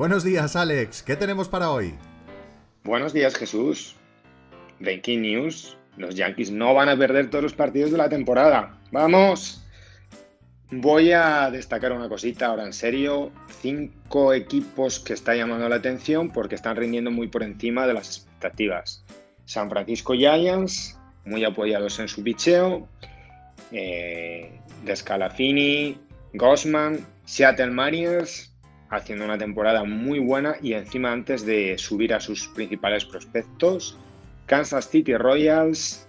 [0.00, 1.02] Buenos días, Alex.
[1.02, 1.92] ¿Qué tenemos para hoy?
[2.84, 3.96] Buenos días, Jesús.
[4.78, 5.76] Breaking News.
[5.98, 8.80] Los Yankees no van a perder todos los partidos de la temporada.
[8.92, 9.62] ¡Vamos!
[10.70, 13.30] Voy a destacar una cosita ahora en serio.
[13.60, 18.06] Cinco equipos que están llamando la atención porque están rindiendo muy por encima de las
[18.06, 19.04] expectativas.
[19.44, 22.88] San Francisco Giants, muy apoyados en su picheo.
[23.70, 26.00] Eh, de Scalafini,
[26.32, 28.50] Gossman, Seattle Mariners,
[28.90, 33.96] haciendo una temporada muy buena y encima antes de subir a sus principales prospectos.
[34.46, 36.06] Kansas City Royals,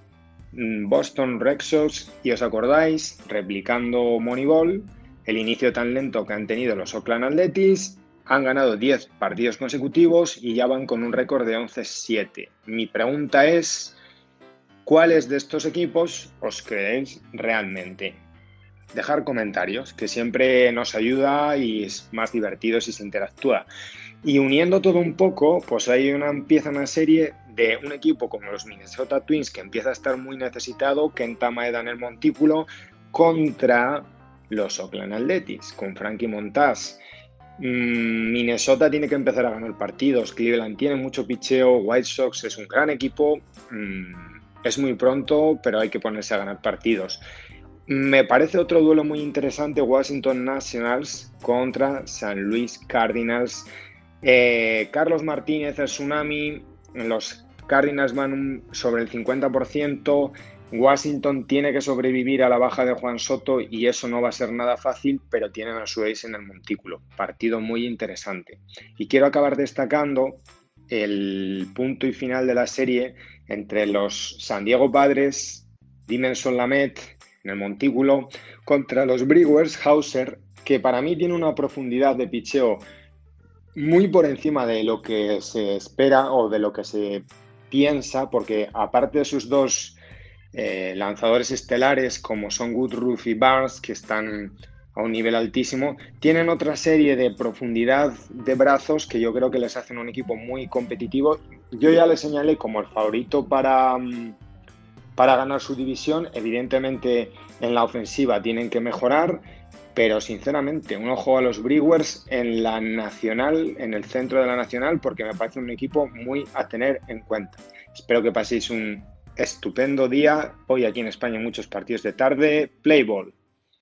[0.54, 4.84] mm, Boston Red Sox y os acordáis, replicando Moneyball,
[5.26, 10.38] el inicio tan lento que han tenido los Oakland Athletics, han ganado 10 partidos consecutivos
[10.42, 12.50] y ya van con un récord de 11-7.
[12.66, 13.96] Mi pregunta es,
[14.86, 18.16] ¿cuáles de estos equipos os creéis realmente?
[18.94, 23.66] Dejar comentarios, que siempre nos ayuda y es más divertido si se interactúa.
[24.24, 28.52] Y uniendo todo un poco, pues hay una, empieza una serie de un equipo como
[28.52, 32.68] los Minnesota Twins que empieza a estar muy necesitado, Kenta Maeda en el montículo,
[33.12, 34.04] contra
[34.50, 37.00] los Oakland Athletics, con Frankie Montaz.
[37.60, 42.58] Mm, Minnesota tiene que empezar a ganar partidos, Cleveland tiene mucho picheo, White Sox es
[42.58, 43.40] un gran equipo,
[43.72, 44.14] mm,
[44.64, 47.22] es muy pronto, pero hay que ponerse a ganar partidos.
[47.88, 53.66] Me parece otro duelo muy interesante, Washington Nationals contra San Luis Cardinals.
[54.22, 60.32] Eh, Carlos Martínez, el Tsunami, los Cardinals van sobre el 50%.
[60.74, 64.34] Washington tiene que sobrevivir a la baja de Juan Soto y eso no va a
[64.34, 67.02] ser nada fácil, pero tienen a su ace en el montículo.
[67.18, 68.60] Partido muy interesante.
[68.98, 70.42] Y quiero acabar destacando
[70.88, 73.16] el punto y final de la serie
[73.48, 75.68] entre los San Diego Padres,
[76.08, 78.30] Dimension Lamet en el montículo,
[78.66, 82.80] contra los Brewers Hauser, que para mí tiene una profundidad de picheo
[83.76, 87.24] muy por encima de lo que se espera o de lo que se
[87.70, 89.98] piensa, porque aparte de sus dos
[90.54, 94.52] eh, lanzadores estelares como son Woodruff y Barnes, que están
[94.94, 99.60] a un nivel altísimo, tienen otra serie de profundidad de brazos que yo creo que
[99.60, 101.40] les hacen un equipo muy competitivo.
[101.72, 104.36] Yo ya les señalé como el favorito para, mm,
[105.22, 106.30] para ganar su división.
[106.34, 109.40] Evidentemente en la ofensiva tienen que mejorar
[109.94, 114.56] pero sinceramente, un ojo a los Brewers en la nacional, en el centro de la
[114.56, 117.60] nacional, porque me parece un equipo muy a tener en cuenta.
[117.94, 119.04] Espero que paséis un
[119.36, 120.54] estupendo día.
[120.66, 122.72] Hoy aquí en España muchos partidos de tarde.
[122.82, 123.32] Play ball.